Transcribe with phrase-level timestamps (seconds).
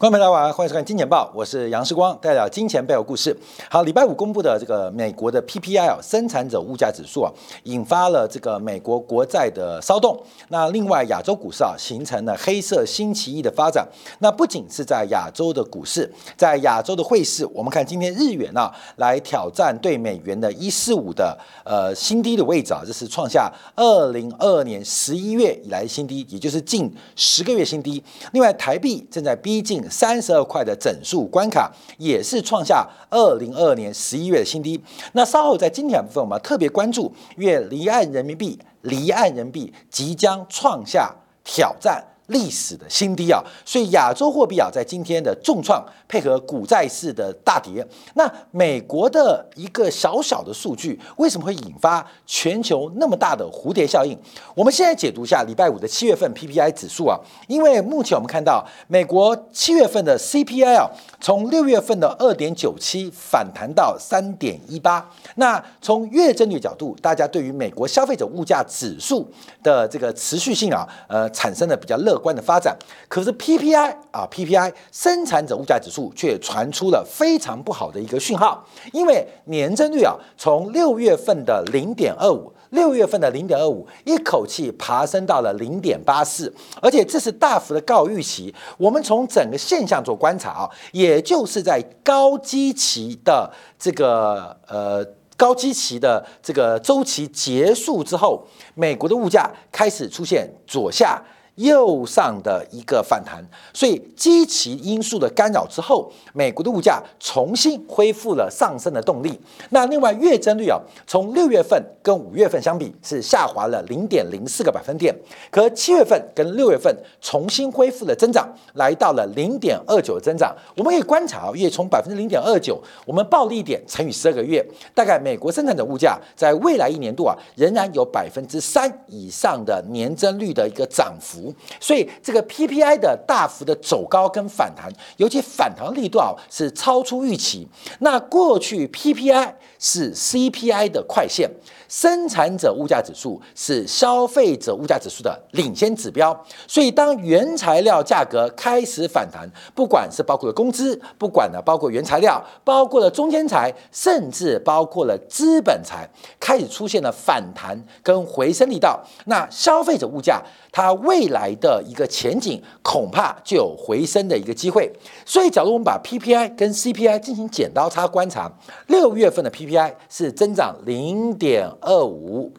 [0.00, 3.36] 观众朋友大家，欢迎收看《金钱报》，我是杨世光，带来金钱背后故事。
[3.68, 7.30] 好，礼拜五公布的这个美国的 PPI 啊，生产者物价指数啊，
[7.64, 10.18] 引发了这个美国国债的骚动。
[10.48, 13.86] 那另外，亚洲股市啊，形成了黑色星期一的发展。
[14.20, 28.02] 那不仅是在亚洲的股市，在亚洲的汇市，我们看今天日元啊，来挑战对美元的一四五的呃新低的位置啊，这是创下二零二二年十一月以来新低，也就是近十个月新低。
[28.32, 29.84] 另外，台币正在逼近。
[29.90, 34.80] 三十二块的整数关卡也是创下二零二二年十一月的新低。
[35.12, 41.14] 那稍后在今天部分，我们特别关注，因为离岸人民币离岸人民币即将创下
[41.44, 42.04] 挑战。
[42.30, 54.16] 历史的新低啊，所以亚洲货币啊在今天的重创，配合股债市的大跌，那美国的一个小小的数据为什么会引发全球那么大的蝴蝶效应？
[54.54, 60.88] 我们现在解读一下礼拜五的七月份 PPI 指数啊，因为目前我们看到美国七月份的 CPI 啊，
[61.20, 69.28] 从六月份的二点九七反弹到三点一八，那从月增率角度，大家对于美国消费者物价指数
[69.64, 72.20] 的这个持续性啊，呃，产生了比较乐。
[72.20, 72.76] 观的发展，
[73.08, 88.54] 可是 PPI 啊，PPI 生产者物价指数却传出了非常不好的一个讯号，因为年增率啊，从六月份的零点二五，六月份的零点二五，一口气爬升到了零点八四，而且这是大幅的告预期。
[88.78, 95.04] 我们从整个现象做观察啊，也就是在高基期的这个呃
[95.36, 101.22] 高基期的这个周期结束之后，美国的物价开始出现左下。
[101.60, 103.44] 右上的一个反弹，
[103.74, 109.38] 所以基期因素的干扰之后，美国的物价重新恢复了上升的动力。
[109.68, 115.14] 那另外月增率啊，从六月份跟五月份相比是下滑了零点零四个百分点，
[115.50, 120.56] 可七月份跟六月份重新恢复了增长，来到了零点二九的增长。
[120.76, 124.64] 我们可以观察啊，月从百分之零点二九，我们暴利点乘以十二个月，
[124.94, 131.49] 大概美国生产者物价在未来一年度啊，仍然有百分之三以上的年增率的一个涨幅。
[131.78, 137.66] 所以这个 PPI 的大幅的走高跟反弹，尤其反弹力度啊是超出预期。
[138.00, 141.50] 那过去 PPI 是 CPI 的快线。
[141.90, 146.32] 生产者物价指数是消费者物价指数的领先指标，
[146.68, 156.08] 所以当原材料价格开始反弹，不管是包括了工资，不管呢包括原材料，包括了中间材，甚至包括了资本材，
[156.38, 160.40] 开始出现了反弹跟回升力道，那消费者物价
[160.70, 164.88] 它未来的一个前景恐怕就有回升的一个机会。
[165.26, 168.48] 所以，假如我们把 PPI 跟 CPI 进行剪刀差观察，
[168.86, 171.68] 六月份的 PPI 是增长零点。
[171.80, 172.52] 二五，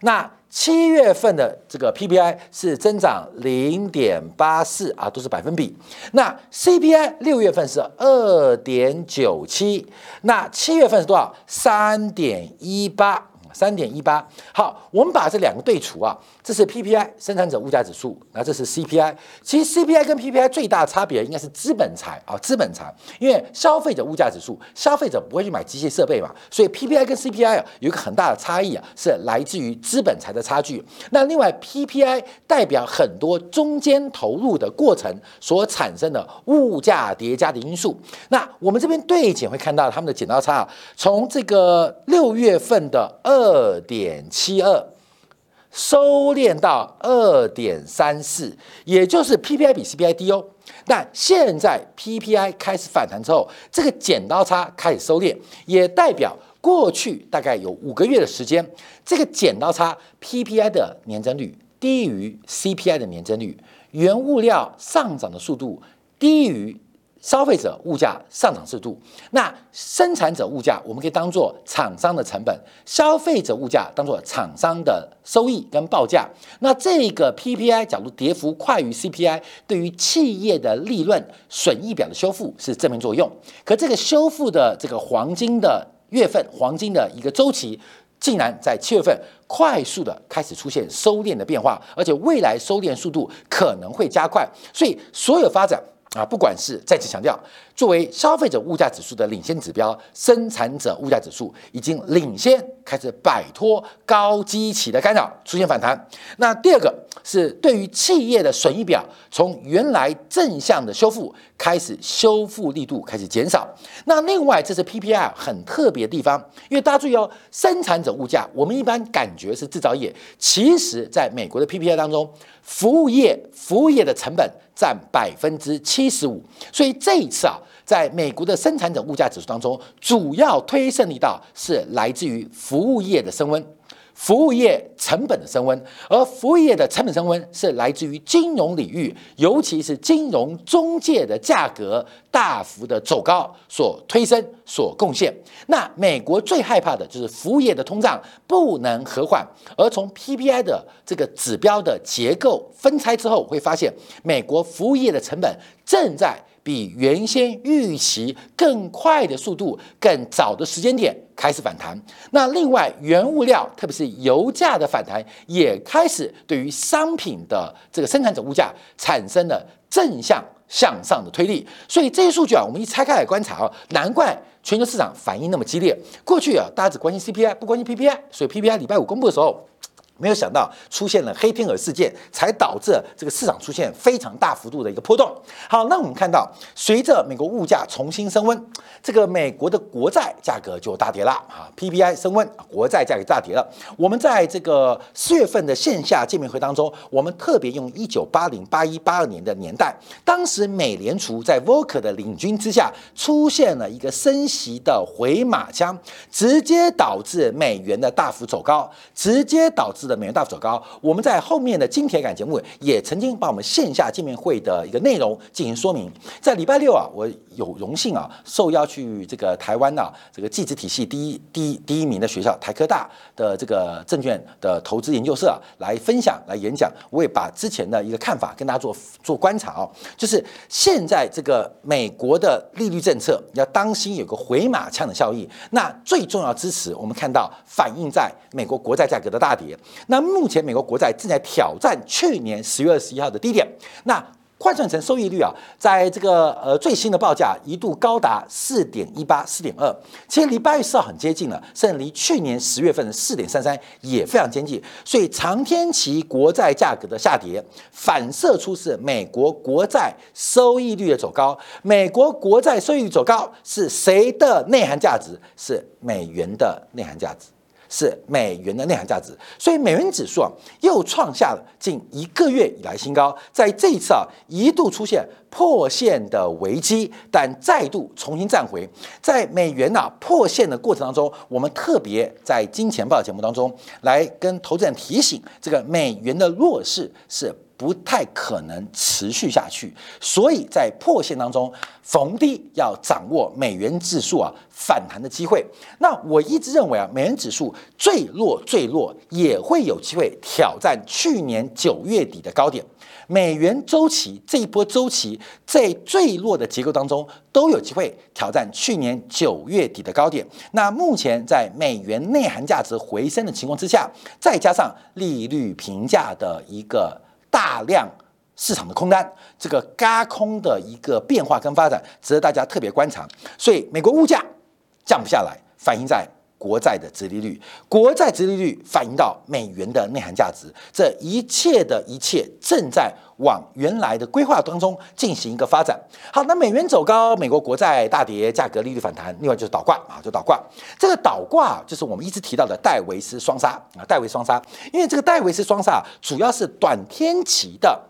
[0.00, 5.76] 那七月份的这个 PPI 是增长零点八四啊，都是百分比。
[6.12, 9.86] 那 CPI 六月份是二点九七，
[10.22, 11.34] 那七月份是多少？
[11.46, 13.30] 三点一八。
[13.54, 19.14] 三点一八，好，我们把这两个对除啊，这是 PPI 生产者物价指数，那这是 CPI。
[19.42, 30.84] 其实 CPI 跟 PPI 最大差别应该是资本财啊，资本财，因为消费者物价指数，消费者不会去买机械设备嘛，所以 PPI 跟 CPI 啊有一个很大的差异啊，是来自于资本财的差距。
[31.10, 35.08] 那另外 PPI 代表很多中间投入的过程
[35.40, 37.96] 所产生的物价叠加的因素。
[38.30, 43.43] 那我们这边对减会看到他们的剪刀差啊，从这个六月份的二。
[43.44, 44.86] 二点七二
[45.70, 48.56] 收敛到二点三四，
[48.86, 50.42] 也就是 PPI 比 CPI 低哦。
[50.86, 58.66] 但现在 PPI 开始反弹之后，这个剪刀差开始收敛，也代表过去大概有五个月的时间，
[59.04, 63.58] 这个剪刀差 PPI 的年增率低于 CPI 的年增率，
[63.90, 65.82] 原物料上涨的速度
[66.18, 66.80] 低于。
[67.24, 72.54] 消费者物价上涨速度，那生产者物价我们可以当做厂商的成本，
[72.84, 76.28] 消费者物价当做厂商的收益跟报价。
[76.60, 83.30] 那这个 PPI 假如跌幅快于 CPI，对于企业的利润损益表的修复是正面作用。
[83.64, 87.80] 可这个修复的这个黄金的月份，黄金的一个周期，
[88.20, 94.46] 竟然在七月份快速的开始出现收敛的变化，而且未来收敛速度可能会加快。
[94.74, 95.82] 所以所有发展。
[96.14, 97.38] 啊，不管是再次强调，
[97.74, 106.08] 作为消费者物价指数的领先指标，生产者物价指数已经领先开始摆脱高基期的干扰，出现反弹。
[106.36, 106.94] 那第二个
[107.24, 113.68] 是对于企业的损益表，从原来正向的修复开始修复力度开始减少。
[114.04, 116.38] 那另外，这是 PPI 很特别的地方，
[116.68, 122.30] 因为大家注意哦，生产者物价我们一般感觉是制造业，其实在美国的 PPI 当中，
[122.62, 126.42] 服务业服务业的成本占百分之七十五，
[126.72, 133.64] 所以这一次啊，在美国的生产者物价指数当中，主要推升力道是来自于服务业的升温。
[134.14, 145.32] 服务业成本的升温，而服务业的成本升温是来自于金融领域，尤其是金融中介的价格大幅的走高所推升、所贡献。
[145.68, 149.46] 那美国最害怕的就是服务业的通胀不能和缓，
[149.76, 153.94] 而从 PPI 的这个指标的结构分拆之后，会发现
[154.24, 156.36] 美国服务业的成本正在。
[156.64, 161.94] 比原先预期更快的速度、更早的时间点开始反弹。
[162.30, 171.66] 那另外，原物料，特别是油价的反弹，也开始对于商品的这个生产者物价产生了正向向上的推力。
[171.88, 175.96] 所以这些数据啊，我们一拆开来观察啊，难怪全球市场反应那么激烈。
[176.24, 179.66] 过去啊，大家只关心 CPI，不关心 PPI，所以 PPI 礼拜五公布的时候。
[180.16, 185.34] 没有想到出现了黑天鹅事件，才导致这个市场出现非常大幅度的一个波动。
[185.68, 188.66] 好，那我们看到，随着美国物价重新升温，
[189.02, 193.68] 这个美国的国债价格就大跌了啊，PPI 升温，国债价格大跌了。
[193.96, 199.92] 我们在这个四月份的线下见面会当中，我们特别用一九八零、八一、八二年的年代，
[200.24, 205.98] 当时美联储在 Volcker 的领军之下，出现了一个升息的回马枪，
[206.30, 210.03] 直接导致美元的大幅走高，直接导致。
[210.06, 216.10] 的美元大幅走高，我们在后面的金铁杆节目也曾经把我们线下见面会的一个内容进行说明。
[216.40, 226.92] 在礼拜六啊，我有荣幸啊受邀去这个台湾啊这个技职体系第一第一第一名的学校台科大的这个证券的投资研究社来分享来演讲。
[227.10, 235.48] 我也把之前的一个看法跟大家做做观察哦，就是现在这个美国的利率政策要当心有个回马枪的效应。
[235.70, 239.76] 那最重要支持我们看到反映在美国国债价格的大跌。
[240.06, 243.66] 那目前美国国债正在挑战去年十月二十一号的低点，
[244.04, 244.24] 那
[244.56, 249.94] 换算成收益率啊，在这个呃最新的报价一度高达四点一八、四点二，
[250.26, 254.82] 其实离八月四号很接近了，甚至离去年十月份的四点三三也非常接近。
[255.04, 261.58] 所以长天期国债价格的下跌，反射出是美国国债收益率的走高。
[261.82, 265.38] 美国国债收益率走高是谁的内涵价值？
[265.58, 267.48] 是美元的内涵价值。
[267.96, 278.88] 是美元的内涵价值，所以美元指数啊又创下了近一个月以来新高，在这一次啊一度出现破线的危机，但再度重新站回。
[279.22, 287.54] 在美元呐破线的过程当中，我们特别在金钱报节目当中来跟投资人提醒，这个美元的弱势是。
[287.76, 295.64] 不太可能持续下去，所以在破线当中逢低要掌握美元指数啊反弹的机会。
[295.98, 302.84] 那我一直认为啊，美元指数最弱最弱也会有机会挑战去年九月底的高点。
[303.26, 310.46] 美元周期这一波周期在最弱的结构当中都有机会挑战去年九月底的高点。
[310.72, 317.20] 那目前在美元内涵价值回升的情况之下，再加上利率评价的一个。
[317.54, 318.10] 大量
[318.56, 323.24] 市场的空单，这个嘎空的一个变化跟发展，值得大家特别观察。
[323.56, 324.44] 所以，美国物价
[325.04, 336.00] 降不下来，反映在国债的殖利率，国债殖利率反映到美元的内涵价值，这一切的一切正在往原来的规划当中进行一个发展。
[336.32, 340.58] 好，那美元走高，美国国债大跌，价格利率反弹，另外就是倒挂啊，就倒挂。
[340.98, 344.62] 这个倒挂就是我们一直提到的戴维斯双杀啊，戴维双杀。
[344.92, 348.00] 因为这个戴维斯双杀主要是短天期的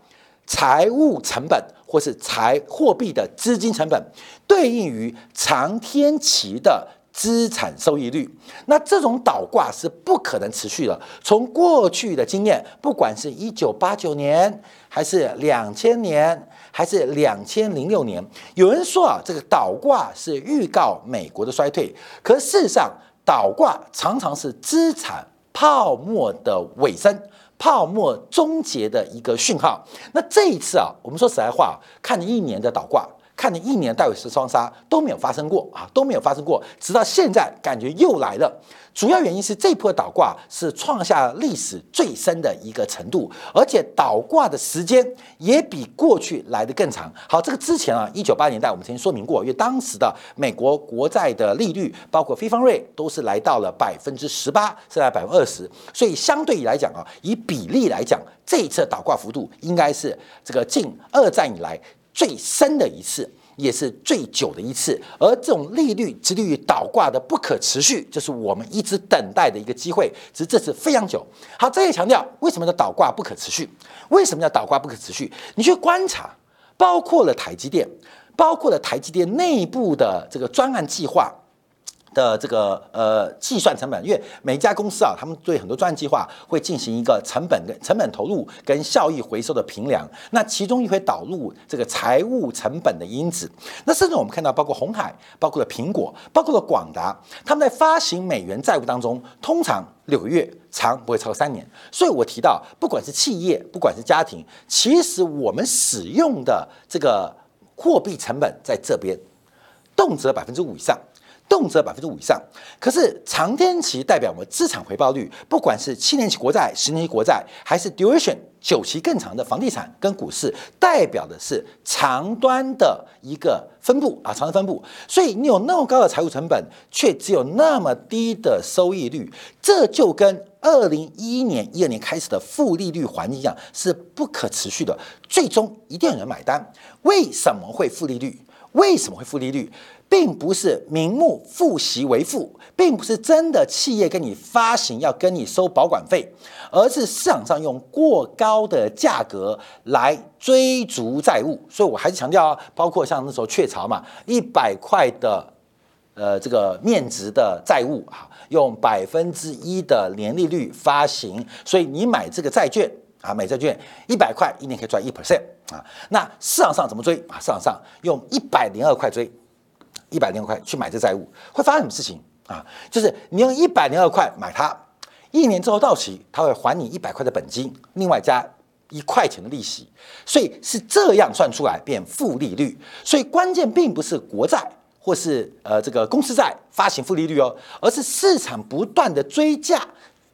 [0.47, 4.01] 财务成本或是财货币的资金成本，
[4.47, 6.87] 对应于长天期的。
[7.15, 8.29] 资产收益率，
[8.65, 10.99] 那这种倒挂是不可能持续的。
[11.23, 18.21] 从过去的经验，不管是一九八九年，还是两千年，还是两千零六年，
[18.55, 21.95] 有人说啊，这个倒挂是预告美国的衰退。
[22.21, 22.91] 可事实上，
[23.23, 27.17] 倒挂常常是资产泡沫的尾声，
[27.57, 29.87] 泡沫终结的一个讯号。
[30.11, 33.07] 那这一次啊，我们说实在话，看一年的倒挂。
[33.35, 38.61] 看了一年戴维斯双杀都没有发生过啊，都没有发生过，直到现在感觉又来了。
[38.93, 45.05] 主要原因是这波倒挂是创下历史最深的一个程度，而且倒挂的时间
[45.37, 47.11] 也比过去来的更长。
[47.27, 61.77] 好，这个之前啊，一九八年代我们曾经说明过，因为当时的美国国债的利率，包括非方瑞都是来到了百分之十八，是在百分之二十，所以相对来讲啊，以比例来讲，这一次倒挂幅度应该是这个近二战以来。
[62.15, 64.99] 最深的一次，也是最久的一次。
[65.19, 70.09] 而这种利率、殖利率倒挂的不可持续，就是我们一直等待的一个机会。
[70.33, 71.23] 只是这次非常久。
[71.59, 73.69] 好，再强调为什么叫倒挂不可持续？
[74.09, 75.31] 为什么叫倒挂不可持续？
[75.55, 76.33] 你去观察，
[76.77, 77.85] 包括了台积电，
[78.37, 81.31] 包括了台积电内部的这个专案计划。
[82.15, 93.51] 的这个呃计算成本，因为每一家公司啊，他们对很多专案计划会进行一个成本跟成本投入跟效益回收的评量，那其中也会导入这个财务成本的因子。
[93.83, 101.67] 那甚至我们看到，包括红海、包括了苹果、包括了广达，他们在发行美元债务当中，通常六个月，长不会超过三年。
[101.91, 107.35] 所以我提到，不管是企业，不管是家庭，其实我们使用的这个
[107.75, 109.19] 货币成本在这边，
[109.95, 110.97] 动辄百分之五以上。
[111.47, 112.41] 动辄百分之五以上，
[112.79, 124.83] 可是长天期代表我们资产回报率，不管是七年期国债、十年期国债，还是 duration 久期更长的房地产跟股市，代表的是长端的一个分布啊，长端分布。
[125.07, 134.97] 所以你有那么高的财务成本，却只有那么低的收益率，这就跟二零一一年、一二年开始的负利率环境一样，是不可持续的。
[135.29, 136.73] 最终一定有人买单。
[137.03, 138.41] 为什么会负利率？
[138.71, 139.71] 为什么会负利率？
[140.07, 146.31] 并不是名目复息为负，并不是真的企业跟你发行要跟你收保管费，
[146.71, 151.59] 而是市场上用过高的价格来追逐债务。
[151.69, 155.45] 所以我还是强调啊，包括像那时候雀巢嘛，一百块的
[156.13, 162.89] 呃这个面值的债务啊，用百分之一的年利率发行，所以你买这个债券
[163.21, 165.41] 啊，买债券一百块一年可以赚一 percent
[165.73, 165.83] 啊。
[166.09, 167.39] 那市场上怎么追啊？
[167.39, 169.29] 市场上用一百零二块追。
[170.15, 172.65] 一百零二块去买这债务会发生什么事情啊？
[172.89, 174.73] 就是你用一百零二块买它，
[175.31, 178.41] 一年之后到期，它会还你一百块的本金，另外加
[178.91, 179.89] 一块钱的利息，
[180.25, 182.77] 所以是这样算出来变负利率。
[183.03, 184.65] 所以关键并不是国债
[184.97, 189.85] 或是呃这个公司债发行负利率哦，而是市场不断的追价。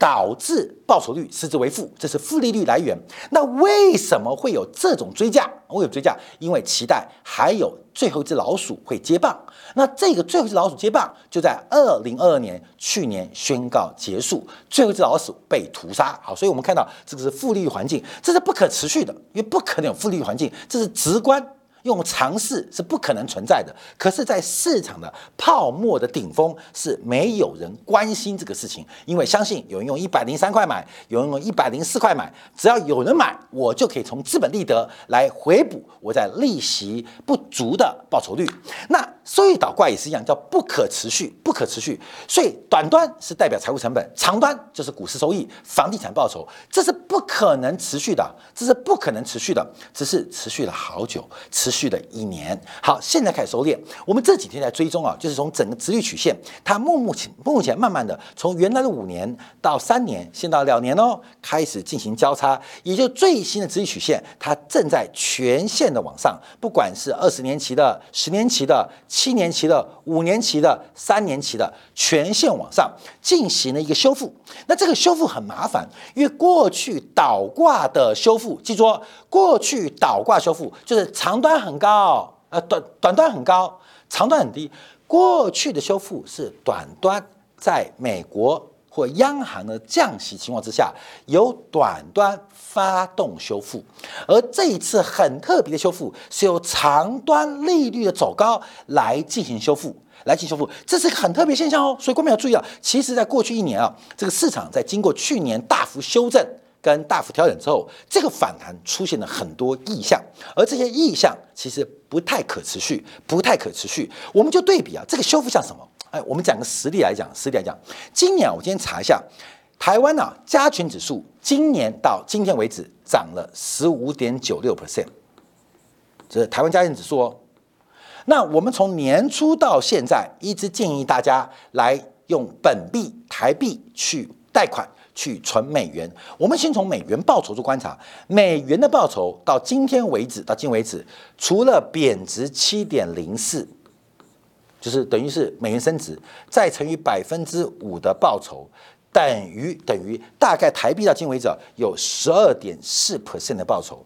[0.02, 2.98] 导致报酬率实质为负，这是负利率来源。
[3.30, 5.48] 那为什么会有这种追价？
[5.68, 9.40] 会有追价，因为期待还有最后一只老鼠会接棒。
[9.76, 16.20] 那这个最后一只老鼠接棒，就在二零二二年去年宣告结束，最后一只老鼠被屠杀。
[16.24, 21.56] 好，所以我们看到这个是负利率环境，这是不可持续的，因为不可能有负利率环境，这是直观。
[21.84, 38.48] 用尝试是不可能存在的，可是，在市场的泡沫的顶峰，是没有人关心这个事情，因为相信有人用一百零三块买，有人用一百零四块买，只要有人买，我就可以从资本利得来回补我在利息不足的报酬率。
[38.90, 42.00] 那收益倒挂也是一样，叫不可持续，不可持续。
[42.28, 51.72] 所以短端是代表财务成本，长端就是股市收益、房地产报酬，这是不可能持续的，这是不可能持续的，只是持续了好久，持。
[51.72, 53.80] 续了一年，好，现在开始收敛。
[54.06, 56.36] 我们这几天在追踪啊，就是从整个直率曲线，
[56.66, 72.90] 它目目前目前慢慢的从原来的五年到三年，现到两年哦，开始进行交叉，也就最新的直率曲线，它正在全线的往上，不管是二十年期的、十年期的、七年期的、五年期的、三年期的，全线往上
[73.22, 74.34] 进行了一个修复。
[74.68, 81.52] 那这个修复很麻烦，因为过去倒挂的修复，记住哦，过去倒挂修复就是长端。
[81.60, 83.78] 很高，呃，短短端很高，
[84.10, 84.72] 长端很低。
[85.06, 87.22] 过去的修复是短端，
[87.58, 90.94] 在美国或央行的降息情况之下，
[91.28, 93.82] 由短端发动修复，
[94.28, 99.96] 而这一次很特别的修复是由长端利率的走高来进行修复，
[100.26, 101.96] 来进行修复，这是个很特别现象哦。
[101.98, 106.46] 所以观众要注意啊，其实在过去一年啊，这个市场在经过去年大幅修正。
[106.84, 110.20] 跟大幅调整之后，这个反弹出现了很多意象，
[110.56, 114.10] 而这些意象其实不太可持续，不太可持续。
[114.34, 115.88] 我们就对比啊，这个修复像什么？
[116.12, 117.76] 哎，我们讲个实例来讲，实例来讲，
[118.14, 119.22] 今年我今天查一下，
[119.80, 125.08] 台湾呢加权指数今年到今天为止涨了十五点九六 percent，
[126.30, 127.36] 这是台湾加权指数哦。
[128.26, 134.88] 那我们从年初到现在，一直建议大家来用本币台币去贷款。
[135.14, 137.96] 去存美元，我们先从美元报酬做观察。
[138.28, 141.06] 美元的报酬到今天为止，到今为止，
[141.38, 143.68] 除了贬值七点零四，
[144.82, 146.20] 就是等于是美元升值，
[146.50, 148.68] 再乘以百分之五的报酬，
[149.14, 151.48] 等于等于大概台币到今为止
[151.78, 154.04] 有十二点四 percent 的报酬。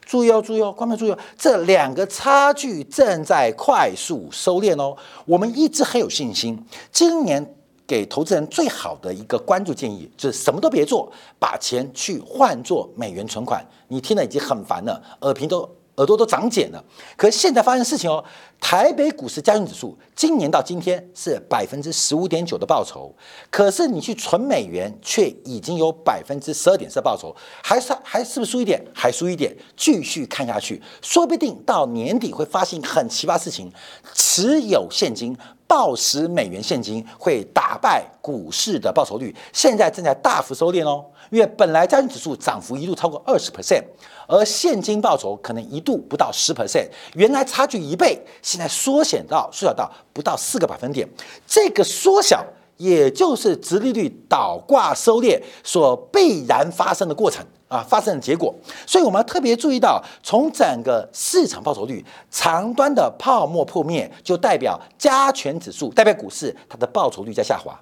[0.00, 4.96] 注意哦，注意哦，观众注意哦，这两个差距正在快速收敛哦。
[5.26, 6.58] 我们一直很有信心，
[6.90, 7.54] 今年。
[7.90, 13.66] 给投资人最好的一个关注建议就是什么都别做，把钱去换做美元存款。
[13.88, 15.68] 你听了已经很烦了，耳屏都
[16.00, 16.82] 耳朵都长茧了。
[17.14, 18.24] 可是现在发生事情哦，
[18.58, 23.14] 台北股市加权指数今年到今天是百分之十五点九的报酬，
[23.50, 28.82] 可是你去存美元却已经有百分之十二点四报酬，还是还是不是输一点？
[28.94, 29.54] 还输一点？
[29.76, 33.70] 继续看下去，说不定到年底会发现很奇葩事情，
[34.14, 35.36] 持有现金。
[35.70, 41.04] 暴食美元现金会打败股市的报酬率，现在正在大幅收敛哦。
[41.30, 43.82] 因为本来加权指数涨幅一度超过二十 percent，
[44.28, 51.08] 而现金报酬可能一度不到十 percent，原来差距一倍，现在缩减到缩小到不到四个百分点。
[51.46, 52.44] 这个缩小，
[52.76, 57.44] 也就是直利率倒挂收敛所必然发生的过程。
[57.70, 58.52] 啊，发生的结果，
[58.84, 67.80] 所以我们要特别注意到，从整个市场报酬率长端的泡沫破灭，就代表加权指数、代表股市它的报酬率在下滑，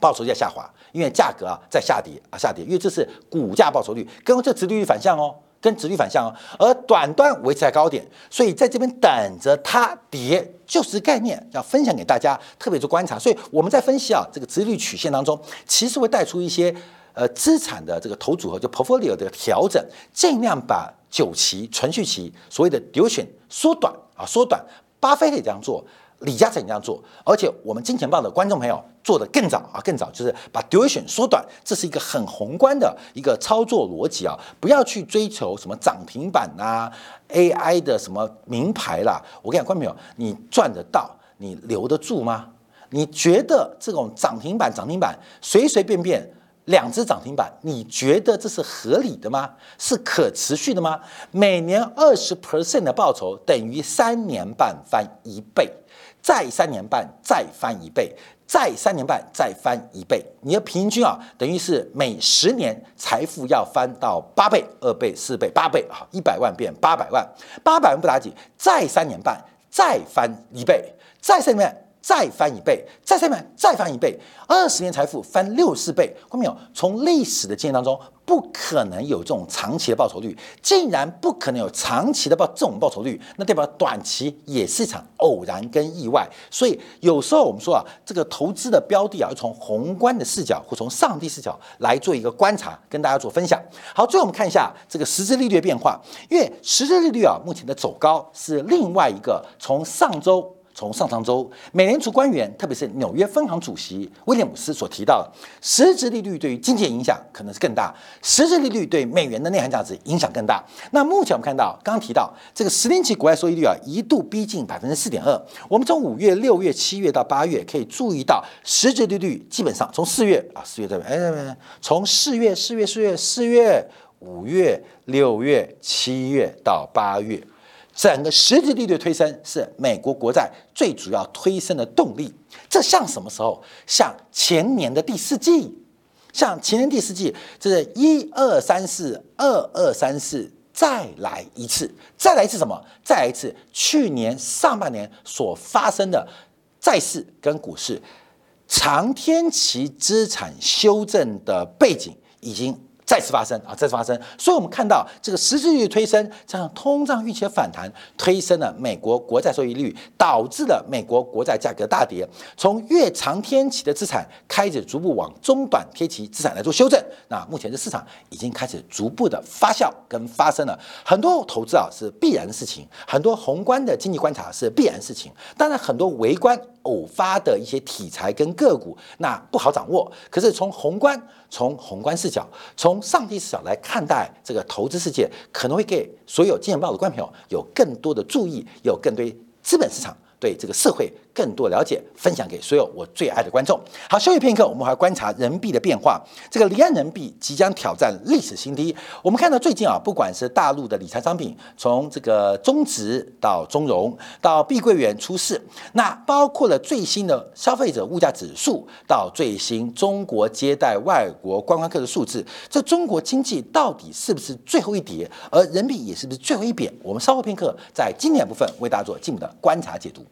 [0.00, 16.74] 报酬率在下滑，因为价格啊在下跌啊下跌，因为这是股价报酬率跟这殖利率反向哦，跟殖利率反向哦，而短端维持在高点，所以在这边等着它跌，就是概念要分享给大家，特别做观察，所以我们在分析啊这个殖利率曲线当中，其实会带出一些。
[17.14, 24.64] 呃，资产的这个投组合就 portfolio 的调整，尽量把久期、存续期所谓的 duration 缩短啊，缩短。
[25.00, 25.84] 巴菲特也这样做，
[26.20, 36.90] 李嘉诚也这样做，而且我们金钱豹的观众朋友做的更早啊，更早就是把 duration 缩短，这是一个很宏观的一个操作逻辑啊，不要去追求什么涨停板呐、
[37.28, 39.22] AI 的什么名牌啦。
[39.42, 42.48] 我跟你讲，观众朋友，你赚得到，你留得住吗？
[42.90, 46.34] 你觉得这种涨停板、涨停板随随便便？
[46.64, 49.48] 两只涨停板，你觉得这是合理的吗？
[49.78, 51.00] 是可持续的吗？
[51.30, 55.72] 每年二十 percent 的报酬等于三年半翻一倍，
[56.28, 58.14] 再三年半再翻一倍，
[58.46, 60.22] 再三年半再翻一倍。
[60.42, 67.26] 你的平均啊，等于是每十年财富要翻到八倍、二倍、四倍、八倍啊，一百万变八百万，
[67.64, 71.74] 八百万不打紧，再三年半再翻一倍，再三年。
[72.08, 76.56] 再翻一倍，再上面再翻一倍，二十年财富翻六四倍，看到没有？
[76.72, 80.34] 从历史的经验当中，不可能有这种长期的报酬率。
[80.62, 86.26] 竟然不可能有长期的报这种报酬率，那代表短期也是一场偶然跟意外。
[86.50, 93.62] 所以有时候我们说啊，这个投资的标的啊，要从宏观的视角或从上帝视角来做一个观察，跟大家做分享。
[93.94, 100.54] 好，最后我们看一下这个实质利率的变化，因为实质利率啊，目前的走高是另外一个从上周。
[100.78, 105.28] 从上上周，美联储官员，特别是纽约分行主席威廉姆斯所提到的，
[105.60, 110.64] 实质利率对于经济影响可能是更大，实质利率对美元的内涵价值影响更大。
[110.92, 115.36] 那目前我们看到，刚刚提到这个十年期国债收益率啊，一度逼近百分之四点二。
[115.68, 123.84] 我们从五月、六月、七月到八月，可以注意到实质利率基本上从四月啊，四月这边，哎，从四月、四月、四月、四月、
[124.20, 127.42] 五月、六月、七月到八月。
[127.98, 132.32] 整个实质利率推升是美国国债最主要推升的动力，
[132.70, 133.60] 这像什么时候？
[133.88, 135.76] 像前年的第四季，
[136.32, 142.80] 像前年第四季，这是一二三四二二三四，再来一次，再来一次什么？
[143.02, 146.24] 再来一次去年上半年所发生的
[146.78, 148.00] 债市跟股市
[148.68, 152.80] 长天期资产修正的背景已经。
[153.08, 153.74] 再次发生啊！
[153.74, 162.28] 再次发生，所以我们看到这个实质利率推升，加上通胀预期的反弹，推升了美国国债收益率，导致了美国国债价格大跌。
[162.54, 167.02] 从越长天期的资产开始逐步往中短天期资产来做修正。
[167.28, 175.32] 那目前的市场已经开始逐步的发酵跟发生了很多投资啊是必然的事情，很多宏观的经济观察是必然事情。
[175.56, 180.10] 当然，很多微观偶发的一些题材跟个股那不好掌握。
[180.30, 181.20] 可是从宏观，
[181.50, 189.24] 从宏观视角，从上帝视角来看待这个投资世界，可能会给所有金钱报的观众朋友有更多的注意，有更多
[189.62, 191.12] 资本市场对这个社会。
[191.38, 193.78] 更多了解，分享给所有我最爱的观众。
[194.10, 196.20] 好，休息片刻，我们还观察人民币的变化。
[196.50, 198.92] 这个离岸人民币即将挑战历史新低。
[199.22, 215.30] 我们看到最近啊，不管是大陆的理财商品，从这个中值到中融到碧桂园出事，那包括了最新的消费者物价指数，到最新中国接待外国观光客的数字，这中国经济到底是不是最后一跌？
[215.52, 216.92] 而人民币也是不是最后一贬？
[217.04, 220.26] 我们稍后片刻在经典部分为大家做进一步的观察解读。